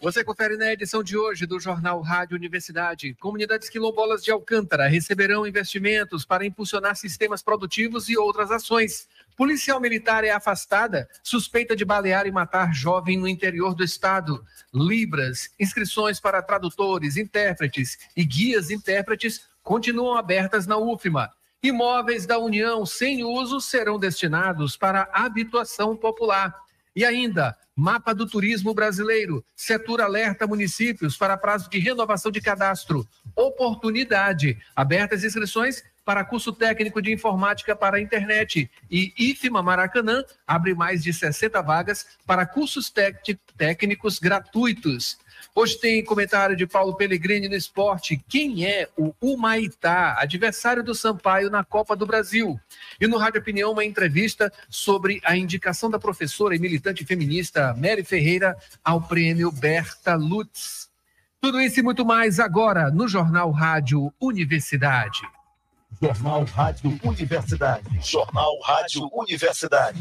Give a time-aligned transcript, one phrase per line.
[0.00, 3.14] Você confere na edição de hoje do Jornal Rádio Universidade.
[3.14, 9.08] Comunidades quilombolas de Alcântara receberão investimentos para impulsionar sistemas produtivos e outras ações.
[9.36, 14.42] Policial militar é afastada, suspeita de balear e matar jovem no interior do estado.
[14.72, 21.30] Libras, inscrições para tradutores, intérpretes e guias intérpretes continuam abertas na UFMA.
[21.62, 26.54] Imóveis da União sem uso serão destinados para habitação popular.
[26.94, 29.44] E ainda, mapa do turismo brasileiro.
[29.54, 33.06] Setor alerta municípios para prazo de renovação de cadastro.
[33.34, 34.56] Oportunidade.
[34.74, 38.70] Abertas inscrições para curso técnico de informática para a internet.
[38.88, 42.92] E IFMA Maracanã abre mais de 60 vagas para cursos
[43.56, 45.18] técnicos gratuitos.
[45.52, 48.22] Hoje tem comentário de Paulo Pellegrini no esporte.
[48.28, 52.60] Quem é o Humaitá, adversário do Sampaio na Copa do Brasil?
[53.00, 58.04] E no Rádio Opinião, uma entrevista sobre a indicação da professora e militante feminista Mary
[58.04, 60.88] Ferreira ao prêmio Berta Lutz.
[61.40, 65.35] Tudo isso e muito mais agora no Jornal Rádio Universidade.
[66.00, 67.88] Jornal Rádio Universidade.
[68.02, 69.98] Jornal Rádio Universidade.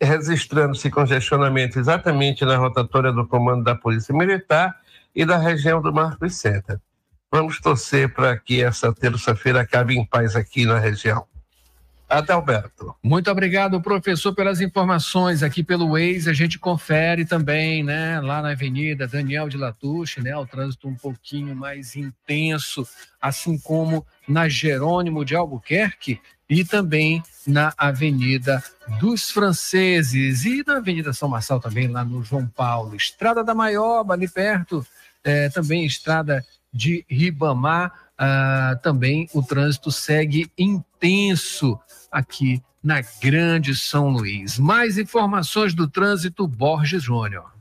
[0.00, 4.76] registrando-se congestionamento exatamente na rotatória do comando da Polícia Militar
[5.14, 6.80] e da região do Marcos Center.
[7.30, 11.26] Vamos torcer para que essa terça-feira acabe em paz aqui na região.
[12.08, 12.94] Adalberto.
[13.02, 16.30] Muito obrigado, professor, pelas informações aqui pelo Waze.
[16.30, 20.94] A gente confere também, né, lá na Avenida Daniel de Latouche, né, o trânsito um
[20.94, 22.88] pouquinho mais intenso,
[23.20, 28.64] assim como na Jerônimo de Albuquerque e também na Avenida
[28.98, 32.96] dos Franceses e na Avenida São Marçal também, lá no João Paulo.
[32.96, 34.86] Estrada da Maioba, ali perto,
[35.22, 41.78] é, também Estrada de Ribamar, ah, também o trânsito segue intenso
[42.10, 44.58] aqui na Grande São Luís.
[44.58, 47.58] Mais informações do trânsito Borges Júnior.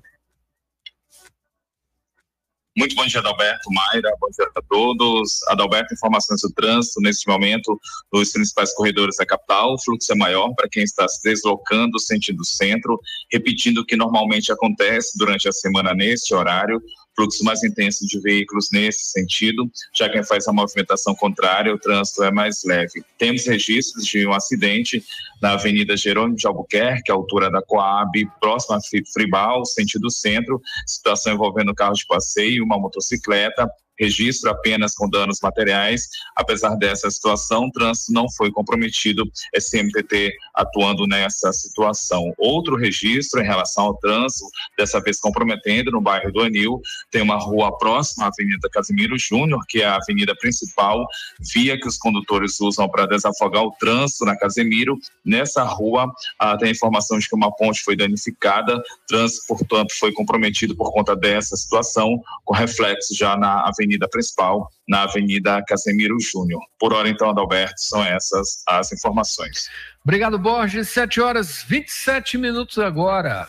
[2.77, 5.41] Muito bom dia, Adalberto, Mayra, bom dia a todos.
[5.47, 7.75] Adalberto, informações do trânsito, neste momento,
[8.13, 12.45] nos principais corredores da capital, o fluxo é maior para quem está se deslocando sentido
[12.45, 12.99] centro,
[13.33, 16.79] repetindo o que normalmente acontece durante a semana neste horário,
[17.17, 22.23] fluxo mais intenso de veículos nesse sentido, já quem faz a movimentação contrária, o trânsito
[22.23, 23.03] é mais leve.
[23.17, 25.03] Temos registros de um acidente
[25.41, 31.73] na Avenida Jerônimo de Albuquerque, altura da Coab, próxima a Fribal, sentido centro, situação envolvendo
[31.73, 33.67] carro de passeio, uma motocicleta,
[33.99, 36.07] registro apenas com danos materiais.
[36.35, 39.23] Apesar dessa situação, o trânsito não foi comprometido,
[39.55, 42.33] SMTT atuando nessa situação.
[42.37, 44.45] Outro registro em relação ao trânsito,
[44.77, 46.79] dessa vez comprometendo no bairro do Anil,
[47.11, 51.05] tem uma rua próxima à Avenida Casimiro Júnior, que é a avenida principal,
[51.53, 54.97] via que os condutores usam para desafogar o trânsito na Casimiro.
[55.25, 60.75] Nessa rua, ah, tem informação de que uma ponte foi danificada, trânsito, portanto, foi comprometido
[60.75, 66.61] por conta dessa situação, com reflexo já na avenida avenida principal, na Avenida Casemiro Júnior.
[66.77, 69.69] Por hora, então, Adalberto, são essas as informações.
[70.03, 70.89] Obrigado, Borges.
[70.89, 73.47] 7 horas 27 minutos agora.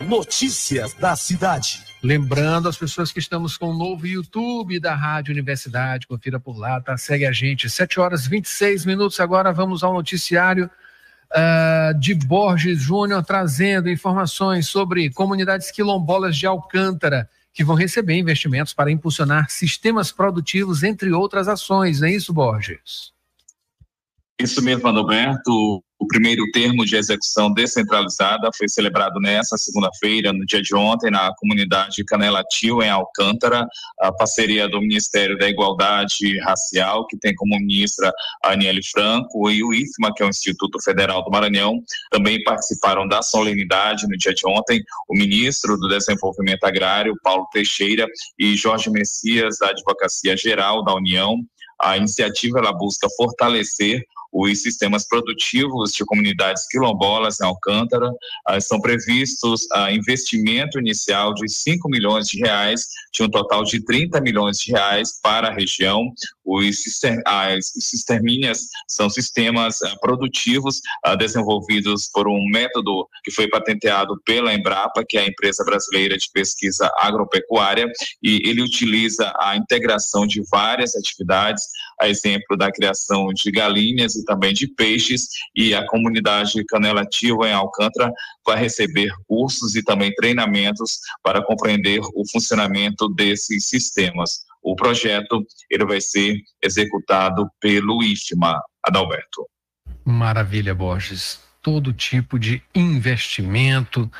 [0.00, 1.84] Notícias da cidade.
[2.02, 6.80] Lembrando as pessoas que estamos com o novo YouTube da Rádio Universidade, confira por lá,
[6.80, 6.96] tá?
[6.96, 7.68] Segue a gente.
[7.68, 10.70] 7 horas 26 minutos agora, vamos ao noticiário
[11.36, 18.74] uh, de Borges Júnior trazendo informações sobre comunidades quilombolas de Alcântara que vão receber investimentos
[18.74, 23.15] para impulsionar sistemas produtivos, entre outras ações, não é isso, Borges?
[24.38, 25.82] Isso mesmo, Adalberto.
[25.98, 31.34] O primeiro termo de execução descentralizada foi celebrado nessa segunda-feira, no dia de ontem, na
[31.36, 33.66] comunidade Canela Tio, em Alcântara,
[33.98, 38.12] a parceria do Ministério da Igualdade Racial, que tem como ministra
[38.44, 43.08] a Aniele Franco, e o IFMA, que é o Instituto Federal do Maranhão, também participaram
[43.08, 48.06] da solenidade no dia de ontem, o ministro do Desenvolvimento Agrário, Paulo Teixeira,
[48.38, 51.36] e Jorge Messias, da Advocacia Geral da União.
[51.80, 54.02] A iniciativa ela busca fortalecer
[54.36, 58.10] os sistemas produtivos de comunidades quilombolas em Alcântara.
[58.46, 62.82] Ah, são previstos ah, investimento inicial de 5 milhões de reais,
[63.14, 66.12] de um total de 30 milhões de reais para a região.
[66.44, 66.76] Os,
[67.24, 67.72] as
[68.86, 70.80] são sistemas ah, produtivos
[71.18, 76.26] desenvolvidos por um método que foi patenteado pela Embrapa, que é a empresa brasileira de
[76.32, 77.86] pesquisa agropecuária,
[78.22, 81.62] e ele utiliza a integração de várias atividades,
[82.00, 87.52] a exemplo da criação de galinhas e também de peixes, e a comunidade canelativa em
[87.52, 88.12] Alcântara
[88.44, 94.44] vai receber cursos e também treinamentos para compreender o funcionamento desses sistemas.
[94.62, 99.48] O projeto ele vai ser executado pelo IFMA, Adalberto.
[100.04, 101.40] Maravilha, Borges.
[101.62, 104.10] Todo tipo de investimento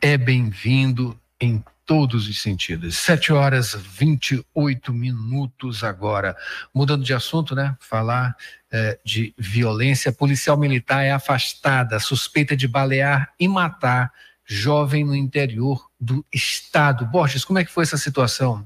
[0.00, 2.98] é bem-vindo em todos os sentidos.
[2.98, 6.36] 7 horas 28 minutos agora.
[6.72, 7.76] Mudando de assunto, né?
[7.80, 8.36] Falar
[8.70, 10.12] é, de violência.
[10.12, 14.12] Policial militar é afastada, suspeita de balear e matar
[14.46, 17.04] jovem no interior do estado.
[17.06, 18.64] Borges, como é que foi essa situação?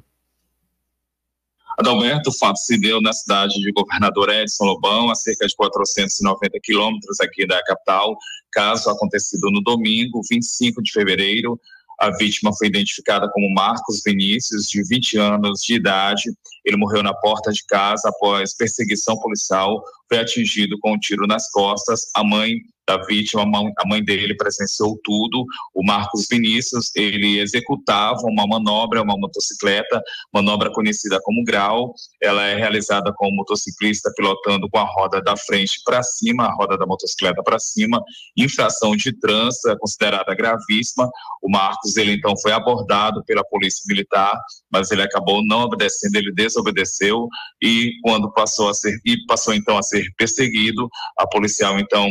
[1.79, 6.59] Adalberto, o fato se deu na cidade de Governador Edson Lobão, a cerca de 490
[6.63, 8.19] quilômetros aqui da capital.
[8.53, 11.59] Caso acontecido no domingo, 25 de fevereiro,
[12.05, 16.25] a vítima foi identificada como Marcos Vinícius, de 20 anos de idade.
[16.65, 21.51] Ele morreu na porta de casa após perseguição policial, foi atingido com um tiro nas
[21.51, 22.03] costas.
[22.15, 22.57] A mãe
[22.87, 25.45] da vítima, a mãe dele presenciou tudo.
[25.75, 31.95] O Marcos Vinícius, ele executava uma manobra, uma motocicleta, manobra conhecida como grau.
[32.23, 36.55] Ela é realizada com o motociclista pilotando com a roda da frente para cima, a
[36.55, 38.03] roda da motocicleta para cima.
[38.37, 41.09] Infração de trânsito é considerada gravíssima.
[41.43, 44.39] O Marcos, ele então foi abordado pela polícia militar,
[44.71, 47.29] mas ele acabou não obedecendo, ele desobedeceu
[47.63, 50.89] e quando passou a ser e passou então a ser perseguido,
[51.19, 52.09] a policial então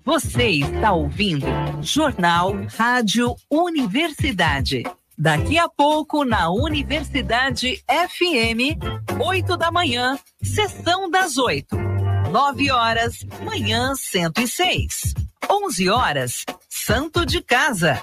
[0.05, 1.47] Você está ouvindo
[1.83, 4.83] Jornal Rádio Universidade.
[5.17, 8.81] Daqui a pouco, na Universidade FM,
[9.23, 11.77] 8 da manhã, sessão das 8.
[12.33, 15.15] 9 horas, manhã 106.
[15.51, 18.03] 11 horas, Santo de Casa.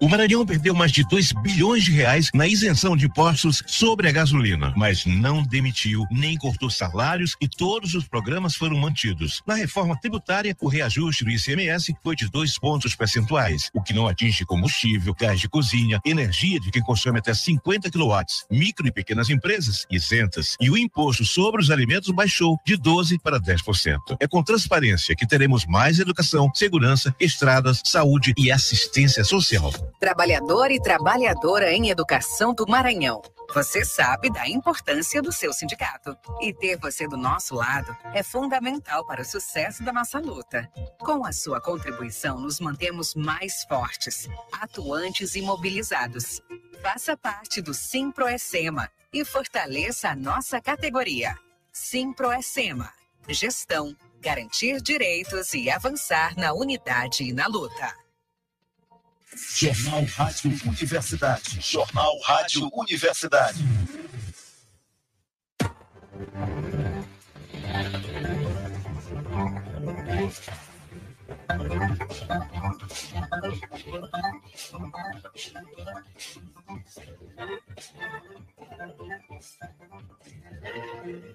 [0.00, 4.12] O Maranhão perdeu mais de 2 bilhões de reais na isenção de impostos sobre a
[4.12, 9.42] gasolina, mas não demitiu nem cortou salários e todos os programas foram mantidos.
[9.46, 14.06] Na reforma tributária, o reajuste do ICMS foi de dois pontos percentuais, o que não
[14.06, 19.30] atinge combustível, gás de cozinha, energia de quem consome até 50 kW, micro e pequenas
[19.30, 24.18] empresas isentas, e o imposto sobre os alimentos baixou de 12 para 10%.
[24.20, 29.77] É com transparência que teremos mais educação, segurança, estradas, saúde e assistência social.
[30.00, 33.20] Trabalhador e trabalhadora em educação do Maranhão.
[33.54, 36.16] Você sabe da importância do seu sindicato.
[36.40, 40.70] E ter você do nosso lado é fundamental para o sucesso da nossa luta.
[41.00, 46.42] Com a sua contribuição, nos mantemos mais fortes, atuantes e mobilizados.
[46.82, 51.34] Faça parte do Simproecema e fortaleça a nossa categoria.
[51.72, 52.92] Simproecema.
[53.28, 57.94] Gestão, garantir direitos e avançar na unidade e na luta.
[59.38, 61.60] Jornal Rádio Universidade.
[61.60, 63.64] Jornal Rádio Universidade.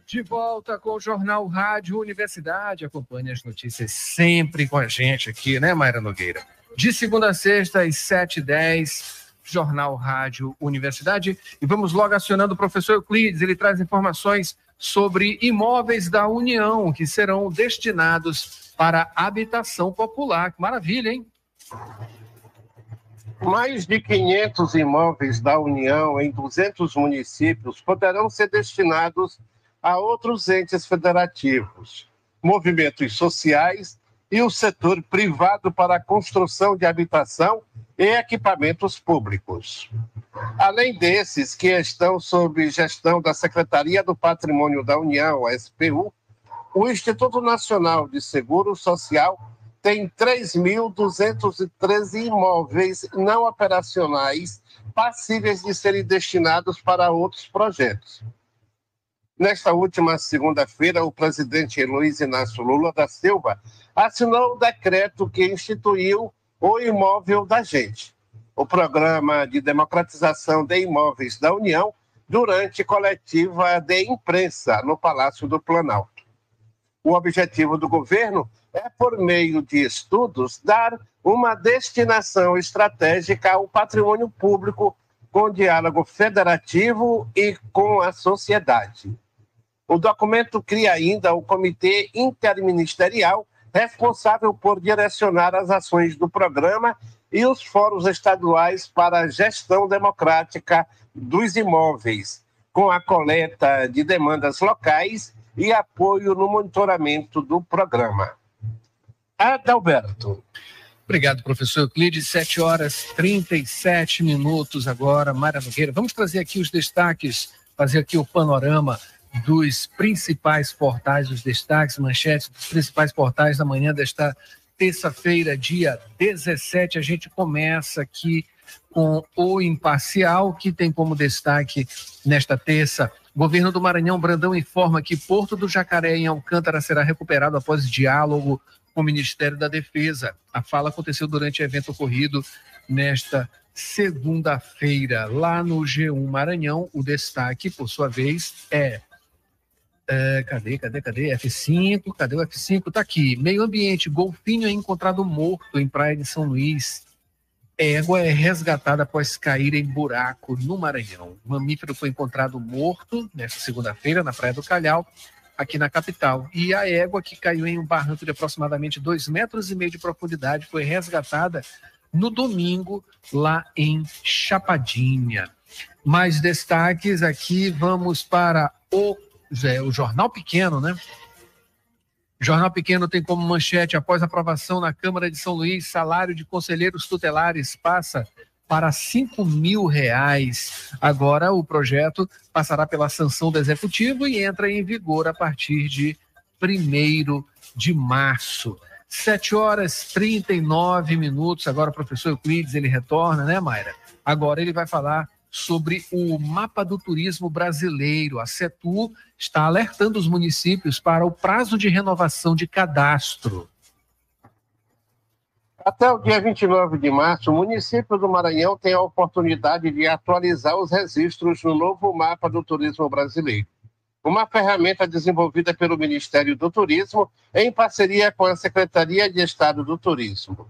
[0.05, 2.85] De volta com o Jornal Rádio Universidade.
[2.85, 6.45] Acompanhe as notícias sempre com a gente aqui, né, Mayra Nogueira?
[6.75, 11.37] De segunda a sexta, às 7h10, Jornal Rádio Universidade.
[11.61, 17.05] E vamos logo acionando o professor Euclides, ele traz informações sobre imóveis da União que
[17.05, 20.51] serão destinados para habitação popular.
[20.51, 21.25] Que maravilha, hein?
[23.41, 29.39] Mais de 500 imóveis da União em 200 municípios poderão ser destinados
[29.81, 32.09] a outros entes federativos,
[32.41, 33.99] movimentos sociais
[34.33, 37.61] e o setor privado para a construção de habitação
[37.95, 39.91] e equipamentos públicos.
[40.57, 46.11] Além desses, que estão sob gestão da Secretaria do Patrimônio da União, a SPU,
[46.73, 49.37] o Instituto Nacional de Seguro Social
[49.83, 54.63] tem 3.213 imóveis não operacionais
[54.95, 58.23] passíveis de serem destinados para outros projetos.
[59.37, 63.59] Nesta última segunda-feira, o presidente Luiz Inácio Lula da Silva
[63.95, 68.15] assinou o decreto que instituiu o Imóvel da Gente,
[68.55, 71.91] o programa de democratização de imóveis da União,
[72.29, 76.23] durante coletiva de imprensa no Palácio do Planalto.
[77.03, 84.29] O objetivo do governo é, por meio de estudos, dar uma destinação estratégica ao patrimônio
[84.29, 84.95] público
[85.31, 89.11] com diálogo federativo e com a sociedade.
[89.93, 96.97] O documento cria ainda o Comitê Interministerial responsável por direcionar as ações do programa
[97.31, 104.61] e os fóruns estaduais para a gestão democrática dos imóveis, com a coleta de demandas
[104.61, 108.31] locais e apoio no monitoramento do programa.
[109.37, 110.43] Adalberto.
[111.05, 112.29] Obrigado, professor Euclides.
[112.29, 115.35] 7 horas 37 minutos agora.
[115.35, 118.99] Mara Nogueira, vamos trazer aqui os destaques, fazer aqui o panorama
[119.45, 124.35] dos principais portais, os destaques, manchetes dos principais portais da manhã desta
[124.77, 126.97] terça-feira, dia 17.
[126.97, 128.45] A gente começa aqui
[128.91, 131.87] com o Imparcial, que tem como destaque
[132.25, 133.11] nesta terça.
[133.35, 138.61] Governo do Maranhão Brandão informa que Porto do Jacaré em Alcântara será recuperado após diálogo
[138.93, 140.35] com o Ministério da Defesa.
[140.53, 142.45] A fala aconteceu durante evento ocorrido
[142.87, 145.25] nesta segunda-feira.
[145.25, 149.01] Lá no G1 Maranhão, o destaque, por sua vez, é
[150.07, 151.35] é, cadê, cadê, cadê?
[151.35, 152.91] F5, cadê o F5?
[152.91, 153.35] Tá aqui.
[153.37, 157.05] Meio ambiente, golfinho é encontrado morto em Praia de São Luís.
[157.77, 161.37] Égua é resgatada após cair em buraco no Maranhão.
[161.43, 165.07] O mamífero foi encontrado morto nesta segunda-feira na Praia do Calhau,
[165.57, 166.47] aqui na capital.
[166.53, 169.97] E a égua, que caiu em um barranco de aproximadamente dois metros e meio de
[169.97, 171.61] profundidade, foi resgatada
[172.11, 175.49] no domingo lá em Chapadinha.
[176.05, 179.17] Mais destaques aqui, vamos para o
[179.63, 180.95] é, o Jornal Pequeno, né?
[182.39, 187.07] Jornal Pequeno tem como manchete, após aprovação na Câmara de São Luís, salário de conselheiros
[187.07, 188.27] tutelares passa
[188.67, 190.91] para cinco mil reais.
[190.99, 196.17] Agora o projeto passará pela sanção do Executivo e entra em vigor a partir de
[196.61, 197.43] 1
[197.75, 198.77] de março.
[199.07, 201.67] 7 horas 39 minutos.
[201.67, 203.93] Agora o professor Euclides, ele retorna, né, Mayra?
[204.25, 208.39] Agora ele vai falar sobre o mapa do turismo brasileiro.
[208.39, 213.69] A CETU está alertando os municípios para o prazo de renovação de cadastro.
[215.77, 220.75] Até o dia 29 de março, o município do Maranhão tem a oportunidade de atualizar
[220.75, 223.67] os registros no novo mapa do turismo brasileiro.
[224.23, 229.99] Uma ferramenta desenvolvida pelo Ministério do Turismo em parceria com a Secretaria de Estado do
[229.99, 230.67] Turismo.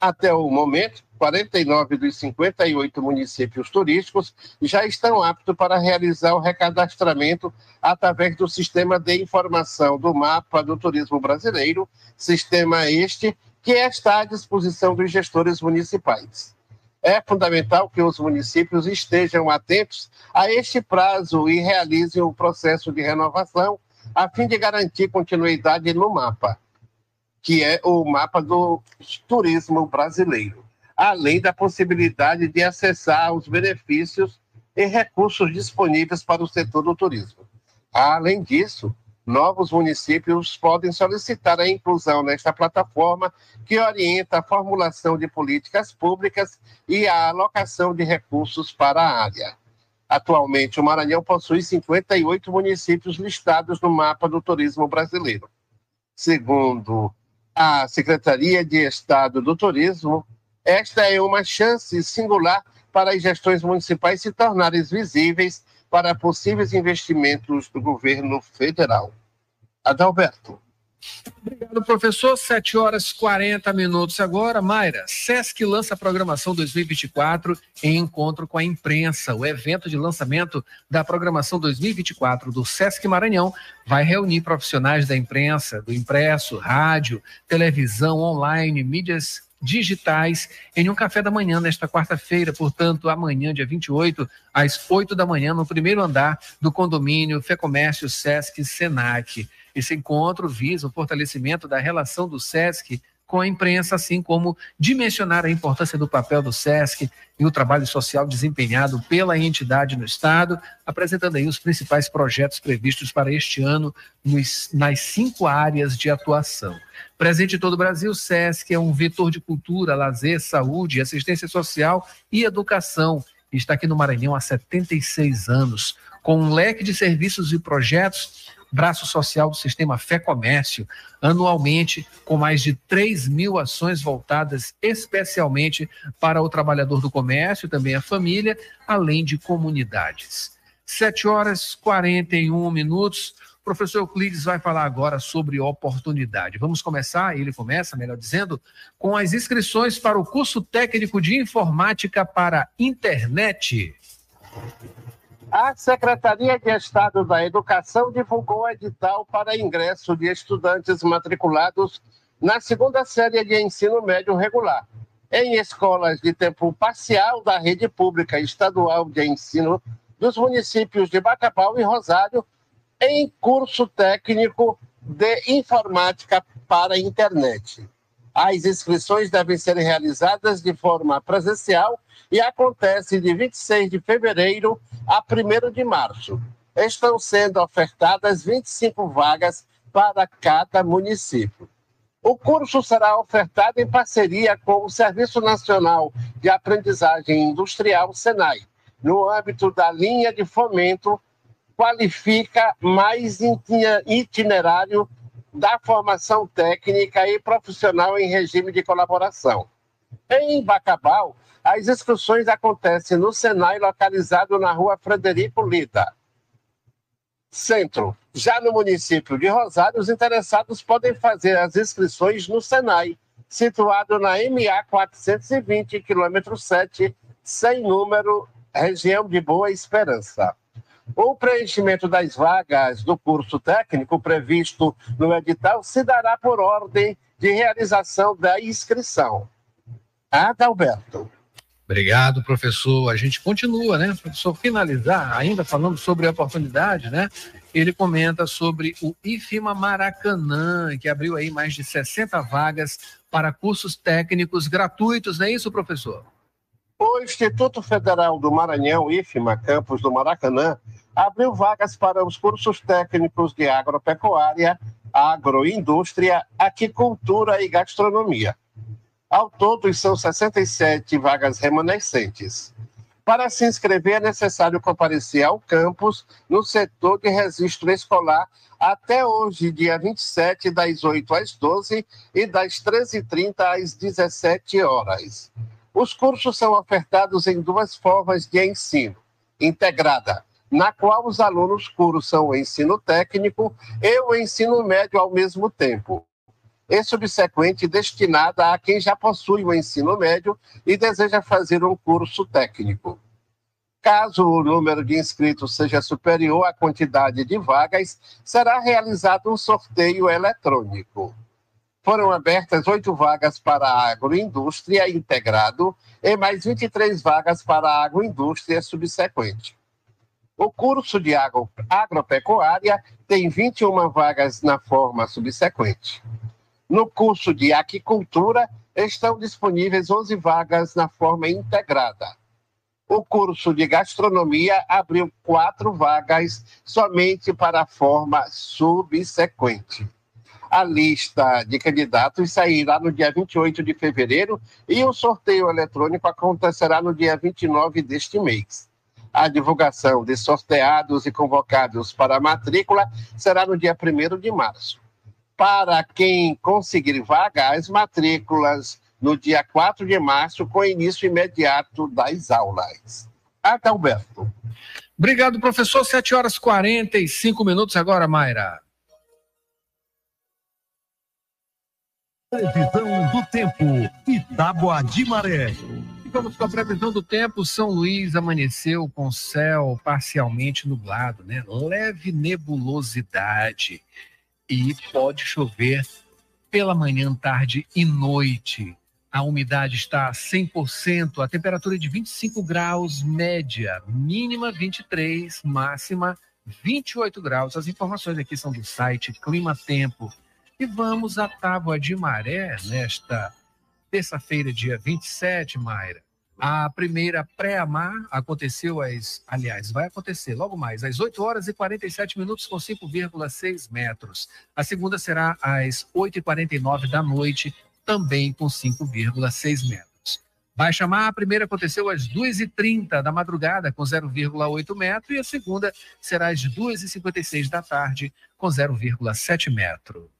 [0.00, 7.52] Até o momento, 49 dos 58 municípios turísticos já estão aptos para realizar o recadastramento
[7.82, 11.86] através do Sistema de Informação do Mapa do Turismo Brasileiro,
[12.16, 16.56] sistema este que está à disposição dos gestores municipais.
[17.02, 23.02] É fundamental que os municípios estejam atentos a este prazo e realizem o processo de
[23.02, 23.78] renovação
[24.14, 26.58] a fim de garantir continuidade no mapa
[27.42, 28.82] que é o mapa do
[29.26, 30.64] turismo brasileiro,
[30.96, 34.40] além da possibilidade de acessar os benefícios
[34.76, 37.46] e recursos disponíveis para o setor do turismo.
[37.92, 38.94] Além disso,
[39.26, 43.32] novos municípios podem solicitar a inclusão nesta plataforma
[43.64, 49.56] que orienta a formulação de políticas públicas e a alocação de recursos para a área.
[50.08, 55.48] Atualmente, o Maranhão possui 58 municípios listados no mapa do turismo brasileiro.
[56.16, 57.14] Segundo
[57.62, 60.26] a Secretaria de Estado do Turismo,
[60.64, 67.68] esta é uma chance singular para as gestões municipais se tornarem visíveis para possíveis investimentos
[67.68, 69.12] do governo federal.
[69.84, 70.58] Adalberto.
[71.40, 72.36] Obrigado, professor.
[72.36, 74.60] 7 horas 40 minutos agora.
[74.60, 79.34] Mayra, SESC lança a programação 2024 em encontro com a imprensa.
[79.34, 83.52] O evento de lançamento da programação 2024 do SESC Maranhão
[83.86, 91.20] vai reunir profissionais da imprensa, do impresso, rádio, televisão, online, mídias digitais em um café
[91.22, 96.38] da manhã nesta quarta-feira, portanto, amanhã, dia 28, às 8 da manhã, no primeiro andar
[96.60, 99.46] do condomínio Fê Comércio Sesc Senac.
[99.74, 105.44] Esse encontro visa o fortalecimento da relação do SESC com a imprensa, assim como dimensionar
[105.44, 110.60] a importância do papel do SESC e o trabalho social desempenhado pela entidade no Estado,
[110.84, 116.76] apresentando aí os principais projetos previstos para este ano nos, nas cinco áreas de atuação.
[117.16, 121.46] Presente em todo o Brasil, o SESC é um vetor de cultura, lazer, saúde, assistência
[121.46, 123.24] social e educação.
[123.52, 129.06] Está aqui no Maranhão há 76 anos, com um leque de serviços e projetos braço
[129.06, 130.86] social do sistema Fé Comércio,
[131.20, 137.94] anualmente com mais de 3 mil ações voltadas especialmente para o trabalhador do comércio, também
[137.94, 138.56] a família,
[138.86, 140.52] além de comunidades.
[140.86, 143.34] 7 horas 41 minutos.
[143.60, 146.58] O professor Euclides vai falar agora sobre oportunidade.
[146.58, 148.60] Vamos começar, ele começa, melhor dizendo,
[148.98, 153.94] com as inscrições para o curso técnico de informática para internet.
[155.52, 162.00] A Secretaria de Estado da Educação divulgou edital para ingresso de estudantes matriculados
[162.40, 164.86] na segunda série de ensino médio regular
[165.28, 169.82] em escolas de tempo parcial da rede pública estadual de ensino
[170.20, 172.46] dos municípios de Bacabal e Rosário
[173.00, 177.88] em curso técnico de informática para internet.
[178.42, 182.00] As inscrições devem ser realizadas de forma presencial
[182.32, 186.40] e acontece de 26 de fevereiro a 1 de março.
[186.74, 191.68] Estão sendo ofertadas 25 vagas para cada município.
[192.22, 198.60] O curso será ofertado em parceria com o Serviço Nacional de Aprendizagem Industrial, SENAI,
[199.02, 201.20] no âmbito da linha de fomento
[201.76, 203.38] Qualifica Mais
[204.06, 205.06] Itinerário
[205.52, 209.68] da Formação Técnica e Profissional em Regime de Colaboração.
[210.28, 216.14] Em Bacabal, as inscrições acontecem no Senai, localizado na rua Frederico Lida.
[217.50, 218.16] Centro.
[218.32, 224.34] Já no município de Rosário, os interessados podem fazer as inscrições no Senai, situado na
[224.48, 230.54] MA 420, quilômetro 7, sem número, região de Boa Esperança.
[231.16, 237.52] O preenchimento das vagas do curso técnico previsto no edital se dará por ordem de
[237.52, 239.48] realização da inscrição.
[240.30, 241.30] Adalberto.
[241.84, 243.10] Obrigado, professor.
[243.10, 244.16] A gente continua, né?
[244.22, 247.28] Professor, finalizar, ainda falando sobre a oportunidade, né?
[247.74, 253.96] Ele comenta sobre o IFIMA Maracanã, que abriu aí mais de 60 vagas para cursos
[253.96, 256.24] técnicos gratuitos, não é isso, professor?
[256.98, 260.78] O Instituto Federal do Maranhão, IFMA, campus do Maracanã,
[261.14, 264.78] abriu vagas para os cursos técnicos de agropecuária,
[265.12, 268.56] agroindústria, aquicultura e gastronomia.
[269.28, 272.74] Ao todo, são 67 vagas remanescentes.
[273.24, 279.70] Para se inscrever, é necessário comparecer ao campus no setor de registro escolar até hoje,
[279.70, 285.52] dia 27, das 8 às 12 e das 13h30 às 17 horas.
[285.92, 289.16] Os cursos são ofertados em duas formas de ensino:
[289.60, 295.70] integrada, na qual os alunos cursam o ensino técnico e o ensino médio ao mesmo
[295.70, 296.24] tempo
[296.90, 302.44] e subsequente destinada a quem já possui o ensino médio e deseja fazer um curso
[302.44, 303.16] técnico.
[304.02, 310.28] Caso o número de inscritos seja superior à quantidade de vagas, será realizado um sorteio
[310.28, 311.32] eletrônico.
[312.02, 318.82] Foram abertas oito vagas para a agroindústria integrado e mais 23 vagas para a agroindústria
[318.82, 319.78] subsequente.
[320.62, 326.22] O curso de agro, agropecuária tem 21 vagas na forma subsequente.
[326.86, 332.36] No curso de aquicultura, estão disponíveis 11 vagas na forma integrada.
[333.08, 340.06] O curso de gastronomia abriu quatro vagas somente para a forma subsequente.
[340.70, 347.00] A lista de candidatos sairá no dia 28 de fevereiro e o sorteio eletrônico acontecerá
[347.00, 348.89] no dia 29 deste mês.
[349.32, 355.00] A divulgação de sorteados e convocados para a matrícula será no dia 1 de março
[355.60, 362.50] para quem conseguir vaga, as matrículas no dia 4 de março, com início imediato das
[362.50, 363.28] aulas.
[363.62, 364.50] Adalberto.
[365.18, 366.02] Obrigado, professor.
[366.02, 368.80] 7 horas e 45 minutos agora, Mayra.
[372.50, 373.84] Previsão do tempo,
[374.26, 375.74] Itágua de Maré.
[376.30, 377.64] E vamos com a previsão do tempo.
[377.64, 381.64] São Luís amanheceu com céu parcialmente nublado, né?
[381.66, 384.00] Leve nebulosidade
[384.68, 386.06] e pode chover
[386.70, 388.96] pela manhã, tarde e noite.
[389.32, 396.38] A umidade está a 100%, a temperatura é de 25 graus média, mínima 23, máxima
[396.64, 397.76] 28 graus.
[397.76, 400.32] As informações aqui são do site Clima Tempo.
[400.78, 403.52] E vamos à tábua de maré nesta
[404.10, 406.22] terça-feira, dia 27, Mayra.
[406.58, 412.38] A primeira pré-amar aconteceu às, aliás, vai acontecer logo mais, às 8 horas e 47
[412.38, 414.46] minutos com 5,6 metros.
[414.76, 420.10] A segunda será às 8h49 da noite, também com 5,6 metros.
[420.76, 425.92] Baixa mar, a primeira aconteceu às 2h30 da madrugada, com 0,8 metro, e a segunda
[426.20, 430.30] será às 2h56 da tarde, com 0,7 metro.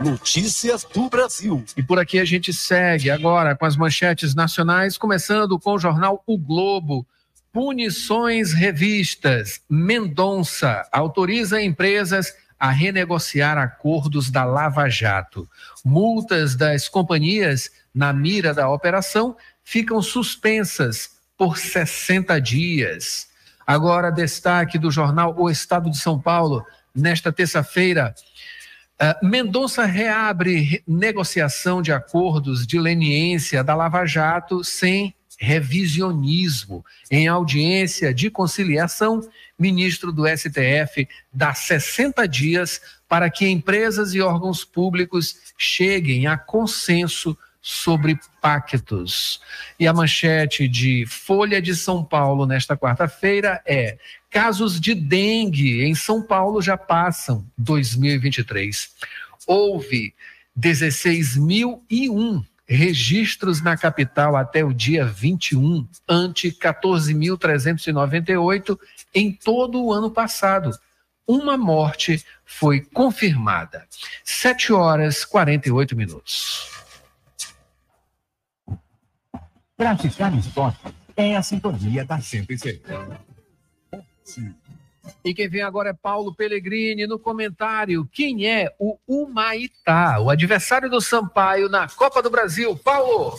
[0.00, 1.64] Notícias do Brasil.
[1.76, 6.22] E por aqui a gente segue agora com as manchetes nacionais, começando com o jornal
[6.26, 7.06] O Globo.
[7.52, 9.60] Punições revistas.
[9.68, 15.48] Mendonça autoriza empresas a renegociar acordos da Lava Jato.
[15.84, 23.28] Multas das companhias na mira da operação ficam suspensas por 60 dias.
[23.66, 26.64] Agora, destaque do jornal O Estado de São Paulo,
[26.94, 28.14] nesta terça-feira.
[28.98, 36.84] Uh, Mendonça reabre negociação de acordos de leniência da Lava Jato sem revisionismo.
[37.10, 39.20] Em audiência de conciliação,
[39.58, 47.36] ministro do STF dá 60 dias para que empresas e órgãos públicos cheguem a consenso
[47.60, 49.40] sobre pactos.
[49.78, 53.98] E a manchete de Folha de São Paulo nesta quarta-feira é:
[54.36, 58.90] casos de dengue em São Paulo já passam 2023.
[59.46, 60.14] Houve
[60.58, 68.78] 16.001 registros na capital até o dia 21, ante 14.398
[69.14, 70.78] em todo o ano passado.
[71.26, 73.86] Uma morte foi confirmada.
[74.22, 76.70] 7 horas 48 minutos.
[79.74, 82.82] Praticar esporte é a sintonia da 106.
[85.24, 88.08] E quem vem agora é Paulo Pellegrini no comentário.
[88.12, 92.76] Quem é o Humaitá, o adversário do Sampaio na Copa do Brasil?
[92.76, 93.38] Paulo!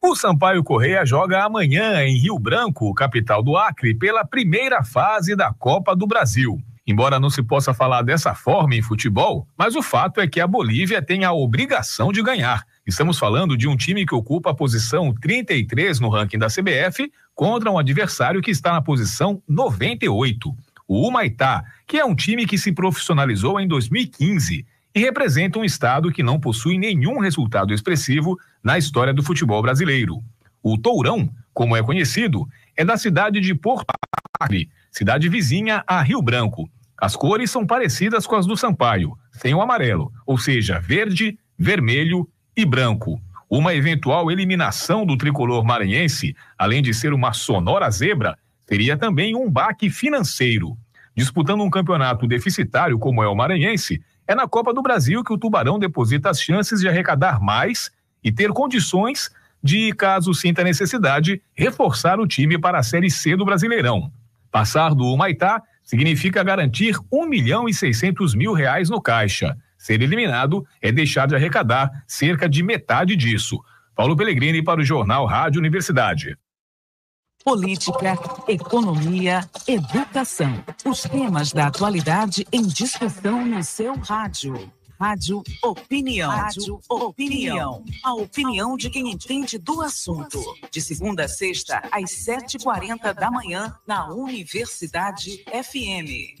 [0.00, 5.54] O Sampaio Correia joga amanhã em Rio Branco, capital do Acre, pela primeira fase da
[5.54, 6.60] Copa do Brasil.
[6.84, 10.46] Embora não se possa falar dessa forma em futebol, mas o fato é que a
[10.46, 12.66] Bolívia tem a obrigação de ganhar.
[12.84, 17.70] Estamos falando de um time que ocupa a posição 33 no ranking da CBF contra
[17.70, 20.52] um adversário que está na posição 98.
[20.88, 26.10] O Humaitá, que é um time que se profissionalizou em 2015 e representa um estado
[26.10, 30.18] que não possui nenhum resultado expressivo na história do futebol brasileiro.
[30.60, 33.86] O Tourão, como é conhecido, é da cidade de Porto
[34.40, 36.68] Alegre, cidade vizinha a Rio Branco.
[36.98, 42.28] As cores são parecidas com as do Sampaio, sem o amarelo, ou seja, verde, vermelho
[42.56, 43.20] e branco.
[43.48, 48.36] Uma eventual eliminação do tricolor maranhense, além de ser uma sonora zebra,
[48.66, 50.76] teria também um baque financeiro.
[51.14, 55.38] Disputando um campeonato deficitário como é o maranhense, é na Copa do Brasil que o
[55.38, 57.90] Tubarão deposita as chances de arrecadar mais
[58.24, 59.30] e ter condições
[59.62, 64.10] de, caso sinta necessidade, reforçar o time para a Série C do Brasileirão.
[64.50, 69.56] Passar do Humaitá significa garantir um milhão e seiscentos mil reais no caixa.
[69.82, 73.58] Ser eliminado é deixar de arrecadar cerca de metade disso.
[73.96, 76.38] Paulo Pellegrini para o Jornal Rádio Universidade.
[77.44, 78.16] Política,
[78.46, 80.62] economia, educação.
[80.84, 84.70] Os temas da atualidade em discussão no seu rádio.
[85.00, 86.30] Rádio Opinião.
[86.30, 87.84] Rádio Opinião.
[88.04, 90.40] A opinião de quem entende do assunto.
[90.70, 96.40] De segunda a sexta, às 7h40 da manhã, na Universidade FM.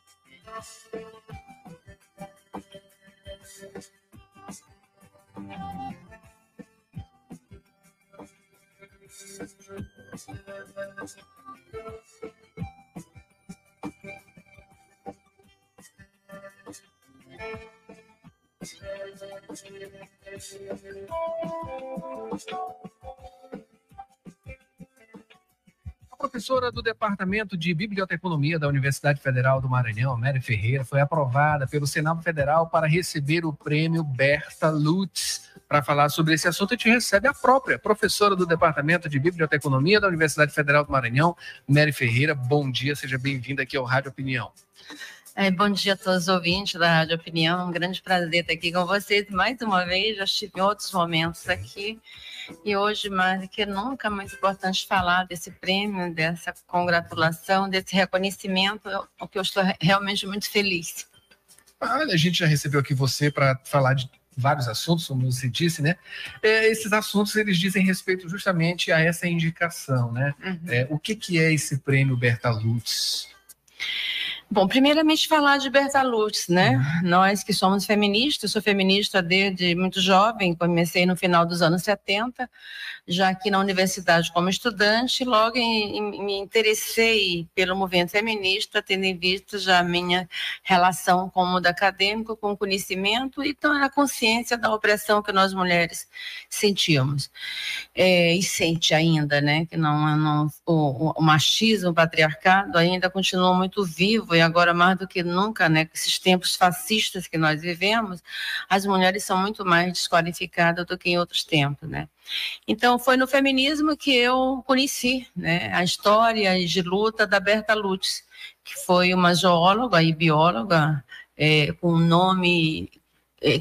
[26.11, 31.65] A professora do Departamento de Biblioteconomia da Universidade Federal do Maranhão, Mary Ferreira, foi aprovada
[31.67, 35.49] pelo Senado Federal para receber o prêmio Berta Lutz.
[35.67, 40.01] Para falar sobre esse assunto, a gente recebe a própria professora do Departamento de Biblioteconomia
[40.01, 41.35] da Universidade Federal do Maranhão,
[41.67, 42.35] Mary Ferreira.
[42.35, 44.51] Bom dia, seja bem-vinda aqui ao Rádio Opinião.
[45.33, 47.67] É, bom dia a todos os ouvintes da Rádio Opinião.
[47.67, 50.17] Um grande prazer estar aqui com vocês mais uma vez.
[50.17, 51.99] Já estive em outros momentos aqui.
[52.65, 57.95] E hoje, mais do que nunca, é mais importante falar desse prêmio, dessa congratulação, desse
[57.95, 61.07] reconhecimento, o que eu estou realmente muito feliz.
[61.79, 65.81] Olha, a gente já recebeu aqui você para falar de vários assuntos, como você disse,
[65.81, 65.95] né?
[66.43, 70.35] É, esses assuntos eles dizem respeito justamente a essa indicação, né?
[70.43, 70.59] Uhum.
[70.67, 73.29] É, o que, que é esse prêmio Berta Lutz?
[74.53, 76.71] Bom, primeiramente falar de Berta Lutz, né?
[76.71, 77.09] Uhum.
[77.09, 82.49] Nós que somos feministas, sou feminista desde muito jovem, comecei no final dos anos 70,
[83.07, 89.05] já aqui na universidade como estudante, logo em, em, me interessei pelo movimento feminista, tendo
[89.05, 90.27] em vista já a minha
[90.63, 95.31] relação com o mundo acadêmico, com o conhecimento, e então a consciência da opressão que
[95.31, 96.09] nós mulheres
[96.49, 97.31] sentíamos.
[97.95, 99.65] É, e sente ainda, né?
[99.65, 105.07] Que não, não o, o machismo, o patriarcado ainda continua muito vivo agora mais do
[105.07, 108.21] que nunca, né, com esses tempos fascistas que nós vivemos,
[108.69, 112.07] as mulheres são muito mais desqualificadas do que em outros tempos, né?
[112.67, 118.23] Então foi no feminismo que eu conheci, né, a história de luta da Berta Lutz,
[118.63, 121.03] que foi uma geóloga e bióloga
[121.37, 123.00] é, com nome é,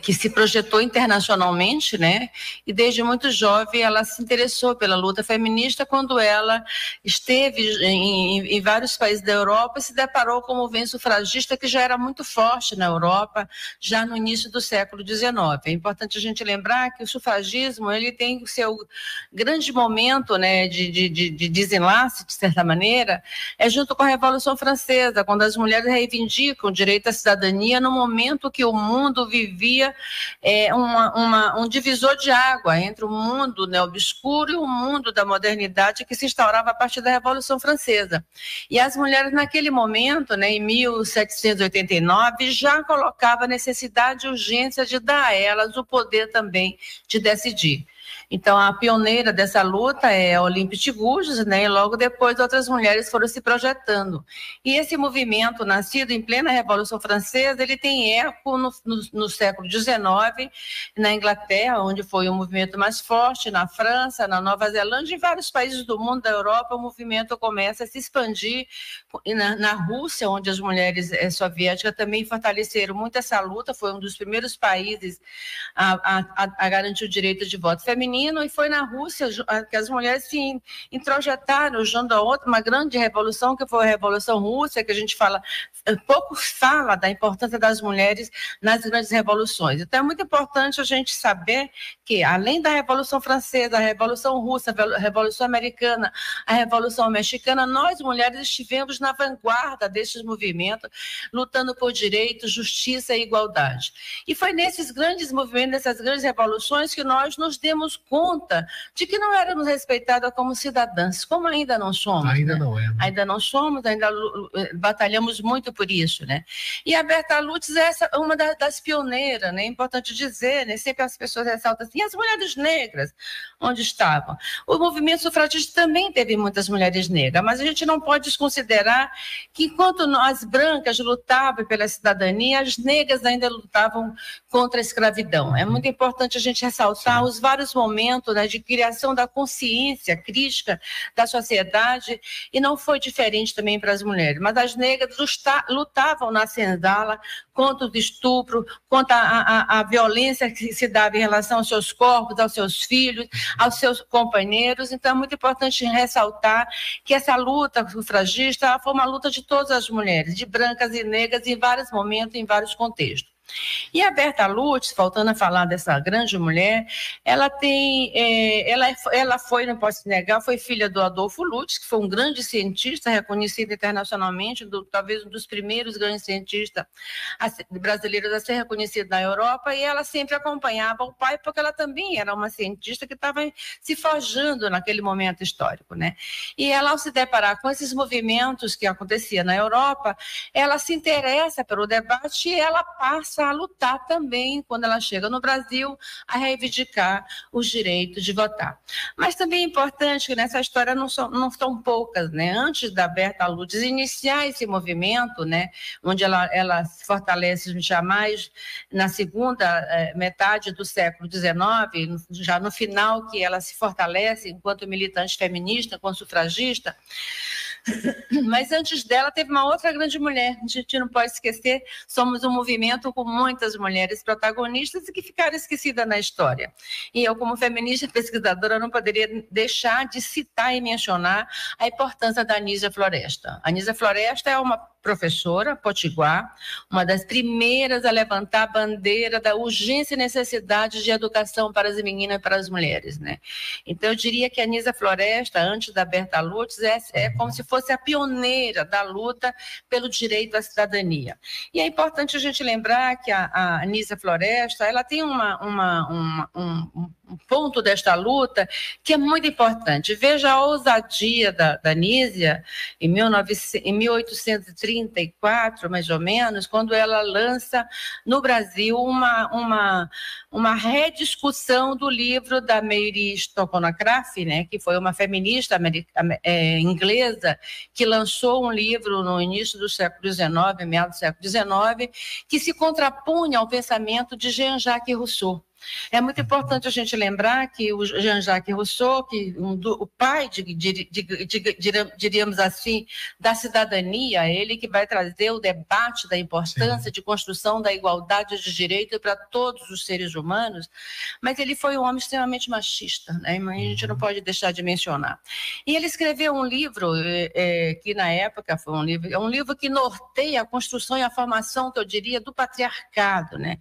[0.02, 2.28] que se projetou internacionalmente, né?
[2.66, 6.62] E desde muito jovem ela se interessou pela luta feminista quando ela
[7.02, 11.66] esteve em, em vários países da Europa e se deparou com o movimento sufragista que
[11.66, 13.48] já era muito forte na Europa
[13.80, 15.32] já no início do século XIX.
[15.64, 18.76] É importante a gente lembrar que o sufragismo ele tem o seu
[19.32, 23.22] grande momento, né, de, de, de desenlace de certa maneira,
[23.58, 27.90] é junto com a Revolução Francesa, quando as mulheres reivindicam o direito à cidadania no
[27.90, 29.94] momento que o mundo vivia havia
[30.42, 35.12] é, uma, uma, um divisor de água entre o mundo né, obscuro e o mundo
[35.12, 38.24] da modernidade que se instaurava a partir da Revolução Francesa.
[38.68, 44.98] E as mulheres, naquele momento, né, em 1789, já colocavam a necessidade e urgência de
[44.98, 47.86] dar a elas o poder também de decidir.
[48.32, 51.64] Então, a pioneira dessa luta é a Olímpia Tiguges, né?
[51.64, 54.24] E logo depois outras mulheres foram se projetando.
[54.64, 59.68] E esse movimento, nascido em plena Revolução Francesa, ele tem eco no, no, no século
[59.68, 59.98] XIX,
[60.96, 65.50] na Inglaterra, onde foi o movimento mais forte, na França, na Nova Zelândia, em vários
[65.50, 68.68] países do mundo, da Europa, o movimento começa a se expandir.
[69.26, 73.98] Na, na Rússia, onde as mulheres é, soviéticas também fortaleceram muito essa luta, foi um
[73.98, 75.20] dos primeiros países
[75.74, 79.28] a, a, a garantir o direito de voto feminino feminino, e foi na Rússia
[79.68, 80.60] que as mulheres se
[80.92, 85.16] introjetaram junto a outra, uma grande revolução, que foi a Revolução Russa, que a gente
[85.16, 85.42] fala,
[85.86, 89.80] eh, pouco fala da importância das mulheres nas grandes revoluções.
[89.80, 91.70] Então é muito importante a gente saber
[92.04, 96.12] que, além da Revolução Francesa, a Revolução Russa, a Revolução Americana,
[96.46, 100.90] a Revolução Mexicana, nós mulheres estivemos na vanguarda desses movimentos,
[101.32, 103.92] lutando por direitos, justiça e igualdade.
[104.26, 109.16] E foi nesses grandes movimentos, nessas grandes revoluções, que nós nos demos conta de que
[109.18, 112.28] não éramos respeitadas como cidadãs, como ainda não somos.
[112.28, 112.58] Ainda né?
[112.58, 112.88] não é.
[112.88, 112.96] Né?
[112.98, 114.11] Ainda não somos, ainda
[114.56, 116.44] eh, batalhamos muito por isso, né?
[116.84, 119.62] E a Berta Lutz é essa, uma das, das pioneiras, né?
[119.62, 120.76] É importante dizer, né?
[120.76, 123.14] Sempre as pessoas ressaltam assim, e as mulheres negras,
[123.61, 124.36] onde estavam?
[124.66, 129.12] O movimento sufragista também teve muitas mulheres negras, mas a gente não pode desconsiderar
[129.52, 134.12] que enquanto nós brancas lutavam pela cidadania, as negras ainda lutavam
[134.50, 135.56] contra a escravidão.
[135.56, 137.24] É muito importante a gente ressaltar Sim.
[137.24, 140.80] os vários momentos momento né, de criação da consciência crítica
[141.14, 142.20] da sociedade,
[142.53, 144.40] e não foi diferente também para as mulheres.
[144.40, 145.16] Mas as negras
[145.68, 147.20] lutavam na senzala
[147.53, 151.92] contra o estupro, contra a, a, a, violência que se dava em relação aos seus
[151.92, 153.28] corpos, aos seus filhos,
[153.59, 154.92] aos seus companheiros.
[154.92, 156.66] Então, é muito importante ressaltar
[157.05, 161.46] que essa luta sufragista foi uma luta de todas as mulheres, de brancas e negras,
[161.46, 163.29] em vários momentos, em vários contextos.
[163.92, 166.86] E a Berta Lutz, faltando a falar dessa grande mulher,
[167.24, 171.78] ela tem, é, ela, é, ela foi, não posso negar, foi filha do Adolfo Lutz,
[171.78, 176.84] que foi um grande cientista reconhecido internacionalmente, do, talvez um dos primeiros grandes cientistas
[177.70, 182.18] brasileiros a ser reconhecido na Europa, e ela sempre acompanhava o pai, porque ela também
[182.18, 183.40] era uma cientista que estava
[183.80, 186.16] se forjando naquele momento histórico, né?
[186.57, 190.16] E ela, ao se deparar com esses movimentos que aconteciam na Europa,
[190.53, 195.30] ela se interessa pelo debate e ela passa começar a lutar também, quando ela chega
[195.30, 198.78] no Brasil, a reivindicar os direitos de votar.
[199.16, 202.51] Mas também é importante que nessa história não são, não são poucas, né?
[202.51, 205.70] Antes da Berta Lutz iniciar esse movimento, né?
[206.03, 208.51] Onde ela, ela se fortalece já mais
[208.93, 214.86] na segunda eh, metade do século XIX, já no final que ela se fortalece enquanto
[214.86, 216.95] militante feminista, enquanto sufragista,
[218.44, 222.50] mas antes dela teve uma outra grande mulher, a gente não pode esquecer, somos um
[222.50, 226.72] movimento com muitas mulheres protagonistas e que ficaram esquecidas na história.
[227.14, 232.56] E eu, como feminista pesquisadora, não poderia deixar de citar e mencionar a importância da
[232.56, 233.60] Anísia Floresta.
[233.62, 236.55] A Anísia Floresta é uma professora potiguar,
[236.90, 241.96] uma das primeiras a levantar a bandeira da urgência e necessidade de educação para as
[242.03, 243.38] meninas e para as mulheres, né?
[243.86, 247.64] Então eu diria que a Nisa Floresta, antes da Berta Lutz, é, é como se
[247.64, 249.55] fosse a pioneira da luta
[249.88, 251.38] pelo direito à cidadania.
[251.72, 256.09] E é importante a gente lembrar que a, a Anísia Floresta, ela tem uma, uma,
[256.09, 258.68] uma um, um ponto desta luta
[259.03, 260.14] que é muito importante.
[260.14, 261.94] Veja a ousadia da, da
[263.01, 263.92] em, 19, em
[264.91, 267.86] 1834, mais ou menos, quando ela lança
[268.26, 270.11] no Brasil uma, uma,
[270.51, 275.78] uma rediscussão do livro da Mary Stockonacraft, né, que foi uma feminista
[276.43, 277.59] é, inglesa
[277.93, 280.51] que lançou um livro no início do século XIX,
[280.86, 285.64] meados do século XIX, que se contrapunha ao pensamento de Jean-Jacques Rousseau.
[286.10, 290.48] É muito importante a gente lembrar que o Jean-Jacques Rousseau, que um do, o pai,
[290.48, 293.06] de, de, de, diríamos assim,
[293.38, 297.10] da cidadania, ele que vai trazer o debate da importância Sim.
[297.10, 300.88] de construção da igualdade de direito para todos os seres humanos,
[301.40, 303.58] mas ele foi um homem extremamente machista, né?
[303.58, 304.20] a gente não uhum.
[304.20, 305.38] pode deixar de mencionar.
[305.86, 309.48] E ele escreveu um livro é, é, que na época foi um livro, é um
[309.48, 313.78] livro que norteia a construção e a formação, que eu diria, do patriarcado, né?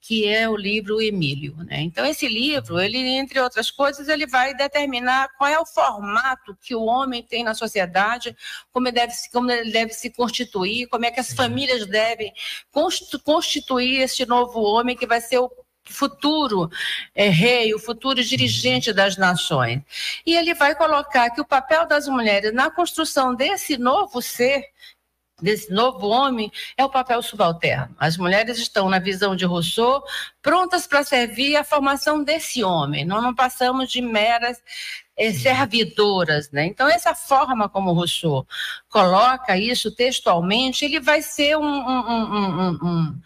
[0.00, 1.41] que é o livro Emílio.
[1.50, 1.82] Né?
[1.82, 6.74] Então, esse livro, ele, entre outras coisas, ele vai determinar qual é o formato que
[6.74, 8.36] o homem tem na sociedade,
[8.72, 12.32] como ele deve, como ele deve se constituir, como é que as famílias devem
[13.24, 15.50] constituir esse novo homem que vai ser o
[15.84, 16.70] futuro
[17.14, 19.82] é, rei, o futuro dirigente das nações.
[20.24, 24.64] E ele vai colocar que o papel das mulheres na construção desse novo ser
[25.42, 27.94] desse novo homem é o papel subalterno.
[27.98, 30.02] As mulheres estão, na visão de Rousseau,
[30.40, 33.04] prontas para servir a formação desse homem.
[33.04, 34.62] Nós não passamos de meras
[35.16, 36.64] é, servidoras, né?
[36.66, 38.46] Então essa forma como Rousseau
[38.88, 43.20] coloca isso textualmente, ele vai ser um, um, um, um,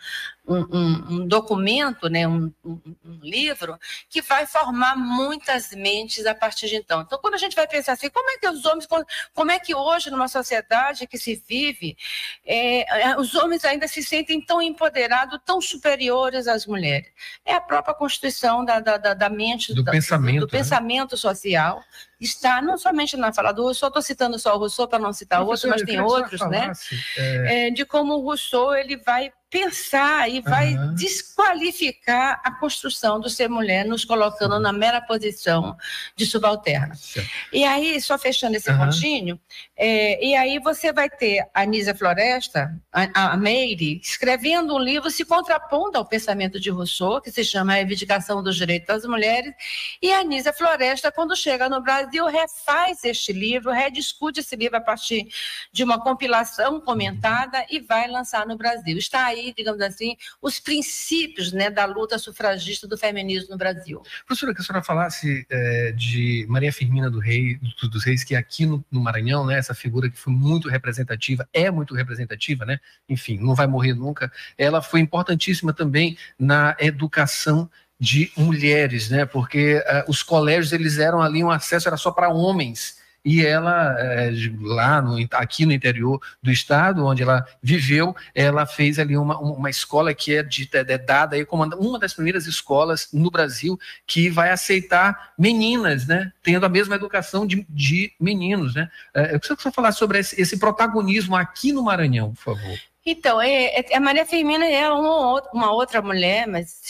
[0.47, 3.79] um, documento, né, um, um, livro,
[4.09, 7.01] que vai formar muitas mentes a partir de então.
[7.01, 8.87] Então, quando a gente vai pensar assim, como é que os homens,
[9.35, 11.97] como é que hoje, numa sociedade que se vive,
[12.45, 17.11] é, é, os homens ainda se sentem tão empoderados, tão superiores às mulheres?
[17.45, 20.59] É a própria constituição da, da, da mente, do, da, pensamento, do, do né?
[20.59, 21.83] pensamento social,
[22.21, 25.43] está não somente na fala do Rousseau, estou citando só o Rousseau para não citar
[25.43, 26.73] outros, mas tem outros, né?
[27.17, 27.67] É...
[27.67, 30.95] É, de como o Rousseau ele vai pensar e vai uhum.
[30.95, 35.75] desqualificar a construção do ser mulher, nos colocando na mera posição
[36.15, 36.95] de subalterna.
[36.95, 37.31] Certo.
[37.51, 38.79] E aí, só fechando esse uhum.
[38.79, 39.41] pontinho,
[39.75, 45.11] é, e aí você vai ter a Nízia Floresta, a, a Meire, escrevendo um livro
[45.11, 49.55] se contrapondo ao pensamento de Rousseau, que se chama A Reivindicação dos Direitos das Mulheres,
[50.03, 54.81] e a Nízia Floresta, quando chega no Brasil, refaz este livro, rediscute esse livro a
[54.81, 55.29] partir
[55.73, 58.99] de uma compilação comentada e vai lançar no Brasil.
[58.99, 64.03] Está aí, digamos assim, os princípios né, da luta sufragista do feminismo no Brasil.
[64.27, 68.35] Professora, que a senhora falasse é, de Maria Firmina do Rei, do, dos Reis, que
[68.35, 72.65] é aqui no, no Maranhão, né, essa figura que foi muito representativa, é muito representativa,
[72.65, 72.79] né?
[73.09, 74.31] Enfim, não vai morrer nunca.
[74.57, 79.25] Ela foi importantíssima também na educação de mulheres, né?
[79.25, 83.97] Porque uh, os colégios eles eram ali um acesso era só para homens e ela
[83.99, 89.37] é, lá no, aqui no interior do estado onde ela viveu ela fez ali uma,
[89.37, 93.77] uma escola que é, de, é dada aí como uma das primeiras escolas no Brasil
[94.07, 98.89] que vai aceitar meninas né tendo a mesma educação de, de meninos né.
[99.13, 102.79] É, eu preciso que você falasse sobre esse, esse protagonismo aqui no Maranhão por favor
[103.09, 106.81] então, é, é, a Maria Firmina é uma, uma, outra mulher, mas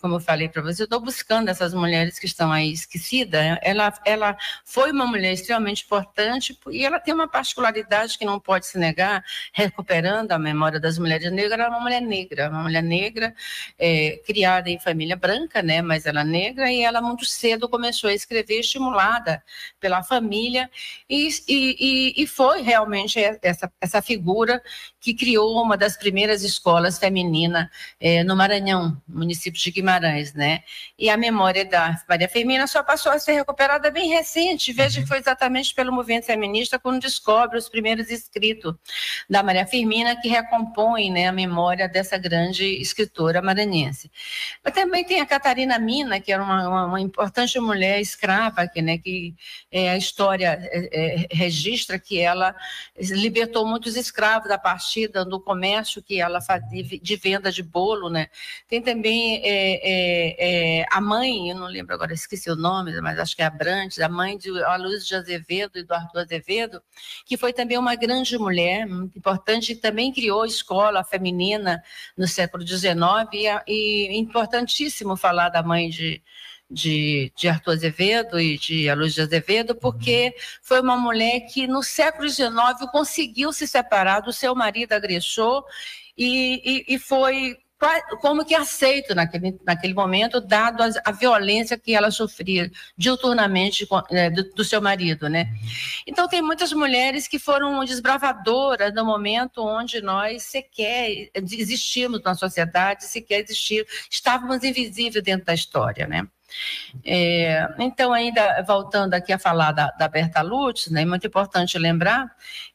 [0.00, 3.40] como eu falei para você, eu estou buscando essas mulheres que estão aí esquecidas.
[3.62, 8.66] Ela, ela foi uma mulher extremamente importante e ela tem uma particularidade que não pode
[8.66, 11.52] se negar, recuperando a memória das mulheres negras.
[11.52, 13.32] Ela é uma mulher negra, uma mulher negra
[13.78, 15.80] é, criada em família branca, né?
[15.80, 19.40] Mas ela é negra e ela muito cedo começou a escrever, estimulada
[19.78, 20.68] pela família
[21.08, 24.60] e, e, e foi realmente essa, essa figura
[25.02, 27.66] que criou uma das primeiras escolas femininas
[27.98, 30.62] é, no Maranhão, município de Guimarães, né?
[30.96, 35.02] E a memória da Maria Firmina só passou a ser recuperada bem recente, veja uhum.
[35.02, 38.74] que foi exatamente pelo movimento feminista quando descobre os primeiros escritos
[39.28, 44.08] da Maria Firmina que recompõem né, a memória dessa grande escritora maranhense.
[44.64, 48.80] Mas também tem a Catarina Mina, que era uma, uma, uma importante mulher escrava, que,
[48.80, 49.34] né, que
[49.72, 52.54] é, a história é, é, registra que ela
[52.96, 54.58] libertou muitos escravos a
[54.92, 58.28] partir do comércio que ela fazia de venda de bolo, né?
[58.68, 63.18] Tem também é, é, é, a mãe, eu não lembro agora, esqueci o nome, mas
[63.18, 66.82] acho que é a Brandes, a mãe de a Luz de Azevedo, Eduardo Azevedo,
[67.24, 71.82] que foi também uma grande mulher, muito importante, e também criou escola feminina
[72.16, 72.92] no século XIX,
[73.32, 76.22] e, e importantíssimo falar da mãe de
[76.72, 82.28] de, de Arthur Azevedo e de Aloysio Azevedo, porque foi uma mulher que no século
[82.28, 82.52] XIX
[82.90, 85.64] conseguiu se separar do seu marido agressor
[86.16, 87.56] e, e, e foi
[88.20, 94.30] como que aceito naquele, naquele momento, dado a, a violência que ela sofria diuturnamente é,
[94.30, 95.48] do, do, seu marido, né?
[96.06, 103.04] Então tem muitas mulheres que foram desbravadoras no momento onde nós sequer existimos na sociedade,
[103.04, 106.24] sequer existimos, estávamos invisíveis dentro da história, né?
[107.04, 111.78] É, então, ainda voltando aqui a falar da, da Berta Lutz, né, é muito importante
[111.78, 112.30] lembrar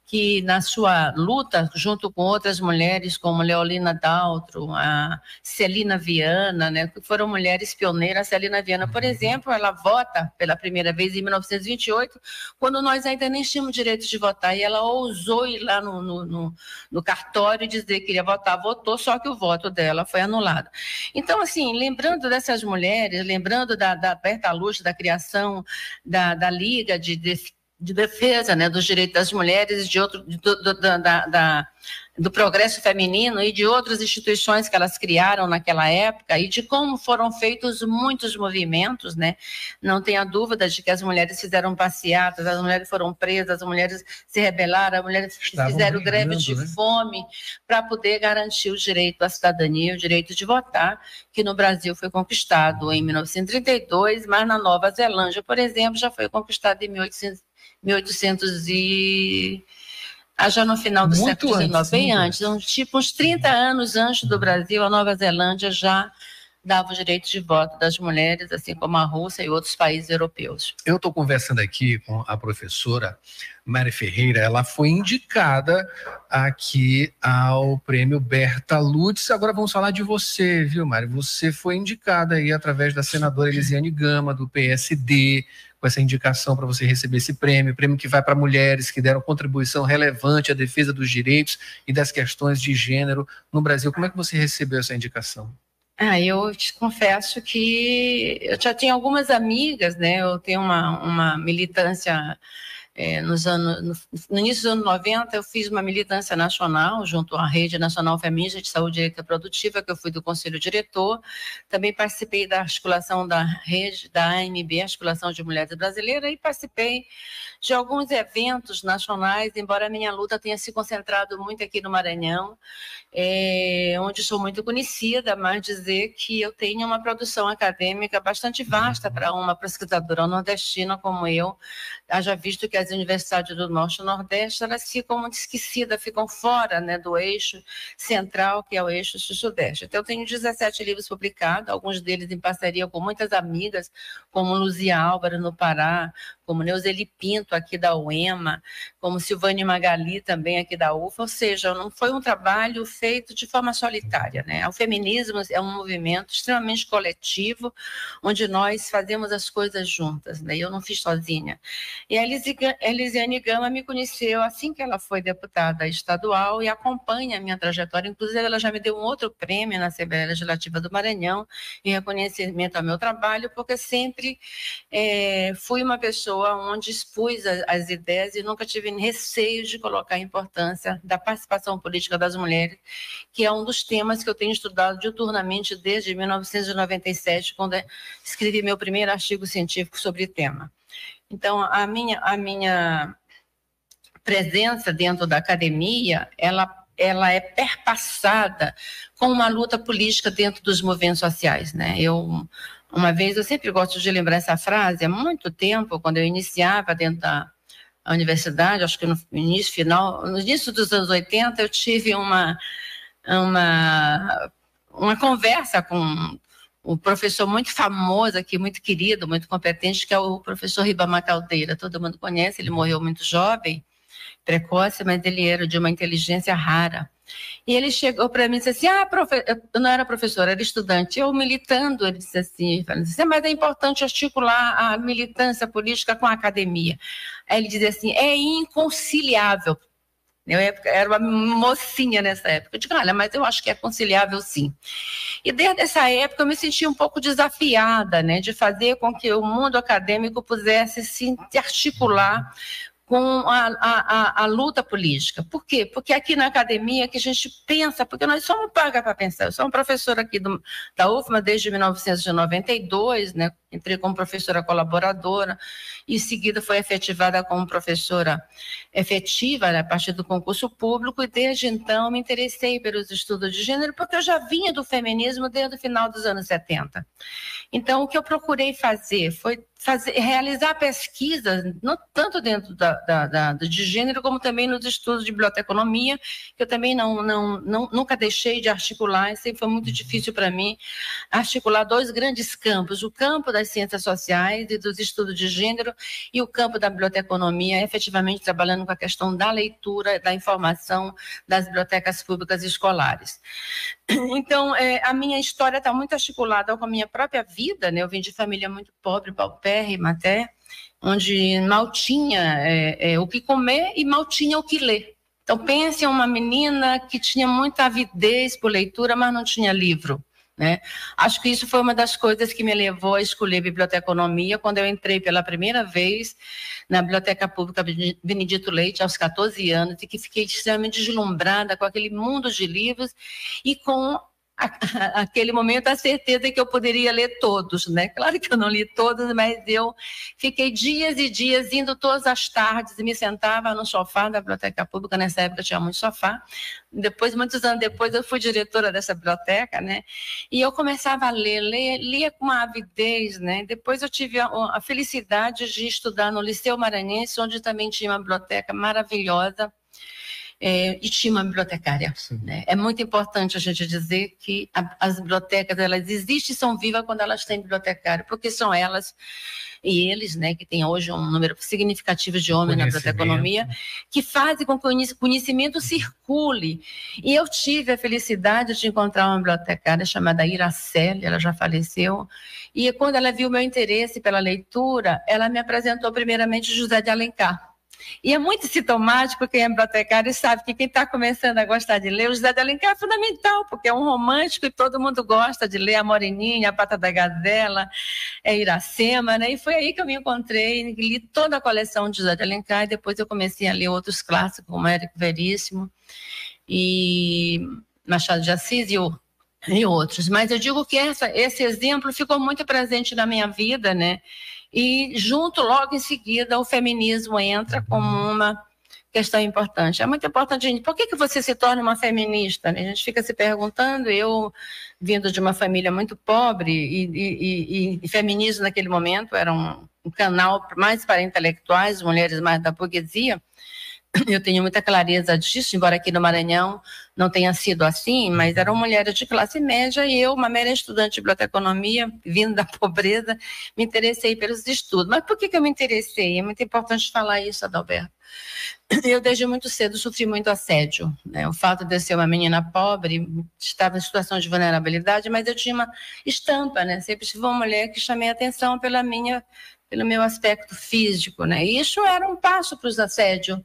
[0.08, 6.88] que na sua luta, junto com outras mulheres, como Leolina Daltro, a Celina Viana, né,
[6.88, 9.10] que foram mulheres pioneiras, a Celina Viana, por uhum.
[9.10, 12.22] exemplo, ela vota pela primeira vez em 1928,
[12.58, 16.26] quando nós ainda nem tínhamos direito de votar, e ela ousou ir lá no, no,
[16.26, 16.56] no,
[16.90, 20.70] no cartório e dizer que queria votar, votou, só que o voto dela foi anulado.
[21.14, 25.66] Então, assim, lembrando dessas mulheres, lembrando da, da Berta Luz, da criação
[26.06, 30.64] da, da Liga de, de de defesa né, dos direitos das mulheres, de outro, do,
[30.64, 31.68] do, da, da,
[32.18, 36.98] do progresso feminino e de outras instituições que elas criaram naquela época e de como
[36.98, 39.38] foram feitos muitos movimentos, né?
[39.80, 44.04] Não tenha dúvida de que as mulheres fizeram passeatas, as mulheres foram presas, as mulheres
[44.26, 46.66] se rebelaram, as mulheres Estavam fizeram greve de né?
[46.74, 47.24] fome
[47.68, 51.00] para poder garantir o direito à cidadania, o direito de votar,
[51.32, 56.28] que no Brasil foi conquistado em 1932, mas na Nova Zelândia, por exemplo, já foi
[56.28, 57.47] conquistado em 1800
[57.84, 59.64] 1800 e
[60.38, 64.28] ah, já no final do século XIX, bem antes, então, tipo uns 30 anos antes
[64.30, 66.12] do Brasil, a Nova Zelândia já
[66.68, 70.76] dava o direito de voto das mulheres, assim como a Rússia e outros países europeus.
[70.86, 73.18] Eu estou conversando aqui com a professora
[73.66, 75.88] Mari Ferreira, ela foi indicada
[76.30, 79.32] aqui ao prêmio Berta Lutz.
[79.32, 81.08] Agora vamos falar de você, viu, Mari?
[81.08, 85.46] Você foi indicada aí através da senadora Elisiane Gama, do PSD,
[85.80, 89.22] com essa indicação para você receber esse prêmio, prêmio que vai para mulheres que deram
[89.22, 93.92] contribuição relevante à defesa dos direitos e das questões de gênero no Brasil.
[93.92, 95.54] Como é que você recebeu essa indicação?
[96.00, 100.22] Ah, eu te confesso que eu já tinha algumas amigas, né?
[100.22, 102.38] Eu tenho uma, uma militância
[103.00, 103.94] é, nos anos, no,
[104.32, 108.60] no, início dos anos 90, eu fiz uma militância nacional junto à Rede Nacional Feminista
[108.60, 111.22] de Saúde e Produtiva, que eu fui do Conselho Diretor.
[111.70, 117.06] Também participei da articulação da rede, da AMB, Articulação de Mulheres Brasileiras, e participei
[117.62, 122.58] de alguns eventos nacionais, embora a minha luta tenha se concentrado muito aqui no Maranhão,
[123.14, 129.12] é, onde sou muito conhecida, mas dizer que eu tenho uma produção acadêmica bastante vasta
[129.12, 131.56] para uma pesquisadora nordestina como eu,
[132.10, 136.80] haja visto que as universidades do Norte e Nordeste elas ficam muito esquecidas, ficam fora
[136.80, 137.62] né, do eixo
[137.98, 139.86] central, que é o eixo Sul-Sudeste.
[139.86, 143.92] Então, eu tenho 17 livros publicados, alguns deles em parceria com muitas amigas,
[144.32, 146.14] como Luzia Álvaro, no Pará,
[146.46, 148.64] como Neuzeli Pinto, aqui da UEMA,
[149.02, 153.46] como Silvane Magali, também aqui da UFA, ou seja, não foi um trabalho feito de
[153.46, 154.44] forma solitária.
[154.48, 154.66] Né?
[154.66, 157.74] O feminismo é um movimento extremamente coletivo,
[158.24, 160.56] onde nós fazemos as coisas juntas, né?
[160.56, 161.60] eu não fiz sozinha.
[162.10, 162.26] E a
[162.82, 168.10] Elisiane Gama me conheceu assim que ela foi deputada estadual e acompanha a minha trajetória,
[168.10, 171.48] inclusive ela já me deu um outro prêmio na Assembleia Legislativa do Maranhão,
[171.84, 174.40] em reconhecimento ao meu trabalho, porque sempre
[174.92, 180.16] é, fui uma pessoa onde expus as, as ideias e nunca tive receio de colocar
[180.16, 182.78] a importância da participação política das mulheres,
[183.32, 187.76] que é um dos temas que eu tenho estudado diuturnamente desde 1997, quando
[188.24, 190.72] escrevi meu primeiro artigo científico sobre o tema.
[191.30, 193.16] Então, a minha, a minha
[194.24, 198.76] presença dentro da academia, ela ela é perpassada
[199.20, 201.96] com uma luta política dentro dos movimentos sociais, né?
[202.00, 202.48] Eu
[202.92, 206.96] uma vez, eu sempre gosto de lembrar essa frase, há muito tempo, quando eu iniciava
[206.96, 207.52] dentro da
[208.08, 212.58] universidade, acho que no início, final, no início dos anos 80, eu tive uma,
[213.28, 214.52] uma,
[214.94, 216.40] uma conversa com
[216.88, 221.76] um professor muito famoso aqui, muito querido, muito competente, que é o professor Ribamar Caldeira.
[221.76, 223.84] Todo mundo conhece, ele morreu muito jovem,
[224.46, 227.10] precoce, mas ele era de uma inteligência rara.
[227.68, 229.44] E ele chegou para mim e disse assim: Ah, profe...
[229.74, 231.20] eu não era professora, era estudante.
[231.20, 236.32] Eu militando, ele disse assim, assim: Mas é importante articular a militância política com a
[236.32, 236.98] academia.
[237.50, 239.78] Aí ele dizia assim: É inconciliável.
[240.48, 242.78] Eu era uma mocinha nessa época.
[242.78, 244.74] Eu digo, olha, mas eu acho que é conciliável sim.
[245.44, 249.32] E desde essa época eu me senti um pouco desafiada, né, de fazer com que
[249.34, 252.50] o mundo acadêmico pudesse se articular
[253.08, 255.42] com a, a, a, luta política.
[255.50, 255.86] Por quê?
[255.86, 259.46] Porque aqui na academia que a gente pensa, porque nós somos pagas para pensar.
[259.46, 260.62] Eu sou uma professora aqui do,
[260.94, 263.52] da UFMA desde 1992, né?
[263.72, 265.58] entrei como professora colaboradora,
[266.08, 268.42] em seguida foi efetivada como professora
[268.94, 273.64] efetiva né, a partir do concurso público, e desde então me interessei pelos estudos de
[273.64, 277.06] gênero, porque eu já vinha do feminismo desde o final dos anos 70.
[277.72, 283.28] Então, o que eu procurei fazer foi fazer, realizar pesquisas, não tanto dentro da, da,
[283.28, 286.18] da, de gênero, como também nos estudos de biblioteconomia,
[286.56, 290.50] que eu também não, não, não nunca deixei de articular, sempre foi muito difícil para
[290.50, 290.78] mim
[291.32, 295.94] articular dois grandes campos, o campo das ciências sociais e dos estudos de gênero
[296.34, 301.14] e o campo da biblioteconomia, efetivamente trabalhando com a questão da leitura, da informação
[301.48, 303.40] das bibliotecas públicas escolares.
[304.10, 308.02] Então, é, a minha história está muito articulada com a minha própria vida, né?
[308.02, 309.32] Eu vim de família muito pobre,
[309.68, 310.50] paupérrima até,
[311.02, 315.14] onde mal tinha é, é, o que comer e mal tinha o que ler.
[315.44, 320.22] Então, pense em uma menina que tinha muita avidez por leitura, mas não tinha livro.
[320.58, 320.80] Né?
[321.16, 324.88] Acho que isso foi uma das coisas que me levou a escolher biblioteconomia quando eu
[324.88, 326.36] entrei pela primeira vez
[326.90, 327.86] na Biblioteca Pública
[328.24, 333.14] Benedito Leite aos 14 anos e que fiquei extremamente deslumbrada com aquele mundo de livros
[333.64, 334.20] e com
[334.58, 338.10] aquele momento a certeza que eu poderia ler todos, né?
[338.18, 339.94] Claro que eu não li todos, mas eu
[340.38, 344.86] fiquei dias e dias indo todas as tardes e me sentava no sofá da biblioteca
[344.86, 346.42] pública, nessa época tinha muito sofá.
[346.92, 350.04] Depois, muitos anos depois, eu fui diretora dessa biblioteca, né?
[350.52, 353.64] E eu começava a ler, ler lia com uma avidez, né?
[353.66, 358.20] Depois eu tive a, a felicidade de estudar no Liceu Maranhense, onde também tinha uma
[358.20, 359.72] biblioteca maravilhosa,
[360.60, 362.14] é, e tinha uma bibliotecária.
[362.44, 362.64] Né?
[362.68, 367.04] É muito importante a gente dizer que a, as bibliotecas elas existem e são vivas
[367.06, 369.16] quando elas têm bibliotecário, porque são elas
[369.84, 373.68] e eles, né, que tem hoje um número significativo de homens na biblioteconomia,
[374.10, 376.82] que fazem com que o conhecimento circule.
[377.24, 382.28] E eu tive a felicidade de encontrar uma bibliotecária chamada Iraceli, ela já faleceu,
[382.74, 387.77] e quando ela viu meu interesse pela leitura, ela me apresentou primeiramente José de Alencar.
[388.24, 392.10] E é muito sintomático, quem é bibliotecário sabe que quem está começando a gostar de
[392.10, 395.68] ler, o José de Alencar é fundamental, porque é um romântico e todo mundo gosta
[395.68, 397.90] de ler a Moreninha, a Pata da Gazela,
[398.44, 399.52] é Iracema, né?
[399.52, 402.84] E foi aí que eu me encontrei, li toda a coleção de José de Alencar,
[402.84, 405.92] e depois eu comecei a ler outros clássicos, como Érico Veríssimo
[406.68, 407.62] e
[408.06, 409.18] Machado de Assis e o
[409.68, 410.30] e outros.
[410.30, 414.22] Mas eu digo que essa, esse exemplo ficou muito presente na minha vida, né?
[414.72, 418.62] E junto, logo em seguida, o feminismo entra como uma
[419.12, 420.02] questão importante.
[420.02, 422.70] É muito importante, gente, por que, que você se torna uma feminista?
[422.70, 424.54] A gente fica se perguntando, eu,
[425.00, 429.88] vindo de uma família muito pobre, e, e, e, e feminismo naquele momento era um,
[430.06, 433.42] um canal mais para intelectuais, mulheres mais da burguesia,
[434.28, 436.82] eu tenho muita clareza disso, embora aqui no Maranhão
[437.16, 441.16] não tenha sido assim, mas eram mulheres de classe média e eu, uma mera estudante
[441.16, 443.38] de biblioteconomia, vindo da pobreza,
[443.76, 445.08] me interessei pelos estudos.
[445.08, 446.40] Mas por que, que eu me interessei?
[446.40, 448.12] É muito importante falar isso, Adalberto.
[449.04, 451.14] Eu, desde muito cedo, sofri muito assédio.
[451.26, 451.48] Né?
[451.48, 453.28] O fato de eu ser uma menina pobre,
[453.60, 455.90] estava em situação de vulnerabilidade, mas eu tinha uma
[456.26, 457.00] estampa, né?
[457.02, 459.44] Sempre tive uma mulher que chamei atenção pela minha,
[459.90, 461.66] pelo meu aspecto físico, né?
[461.66, 463.60] E isso era um passo para os assédios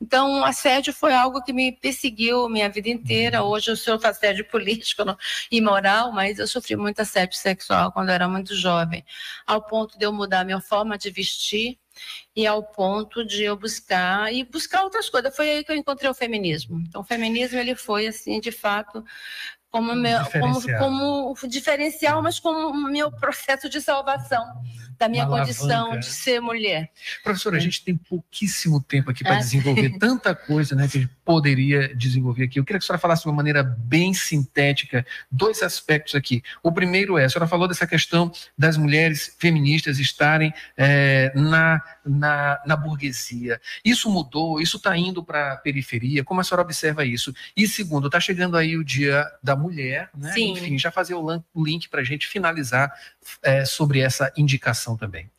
[0.00, 3.42] então, assédio foi algo que me perseguiu minha vida inteira.
[3.42, 3.50] Uhum.
[3.50, 5.02] Hoje eu sofro assédio político
[5.50, 9.04] e moral, mas eu sofri muito assédio sexual quando eu era muito jovem,
[9.46, 11.78] ao ponto de eu mudar minha forma de vestir
[12.34, 15.34] e ao ponto de eu buscar e buscar outras coisas.
[15.34, 16.80] Foi aí que eu encontrei o feminismo.
[16.88, 19.04] Então, o feminismo ele foi assim, de fato,
[19.70, 20.78] como meu, diferencial.
[20.78, 24.44] Como, como diferencial, mas como meu processo de salvação
[24.98, 26.90] da minha condição de ser mulher.
[27.22, 29.38] Professora, a gente tem pouquíssimo tempo aqui para é.
[29.38, 32.58] desenvolver tanta coisa né, que a gente poderia desenvolver aqui.
[32.58, 36.42] Eu queria que a senhora falasse de uma maneira bem sintética dois aspectos aqui.
[36.62, 42.60] O primeiro é, a senhora falou dessa questão das mulheres feministas estarem é, na, na,
[42.66, 43.60] na burguesia.
[43.84, 44.60] Isso mudou?
[44.60, 46.24] Isso está indo para a periferia?
[46.24, 47.32] Como a senhora observa isso?
[47.56, 50.32] E segundo, está chegando aí o Dia da Mulher, né?
[50.32, 50.52] Sim.
[50.52, 52.92] Enfim, já fazer o link para a gente finalizar
[53.42, 55.30] é, sobre essa indicação também.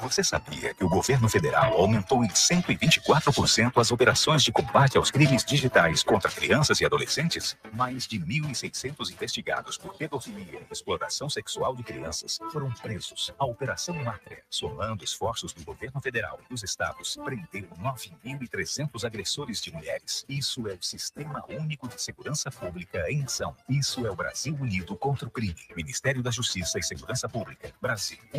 [0.00, 5.44] Você sabia que o governo federal aumentou em 124% as operações de combate aos crimes
[5.44, 7.56] digitais contra crianças e adolescentes?
[7.72, 13.32] Mais de 1.600 investigados por pedofilia e exploração sexual de crianças foram presos.
[13.38, 19.72] A Operação Mátria, somando esforços do governo federal e dos estados, prendeu 9.300 agressores de
[19.72, 20.24] mulheres.
[20.28, 23.54] Isso é o Sistema Único de Segurança Pública em ação.
[23.68, 25.56] Isso é o Brasil unido contra o crime.
[25.76, 27.72] Ministério da Justiça e Segurança Pública.
[27.80, 28.18] Brasil.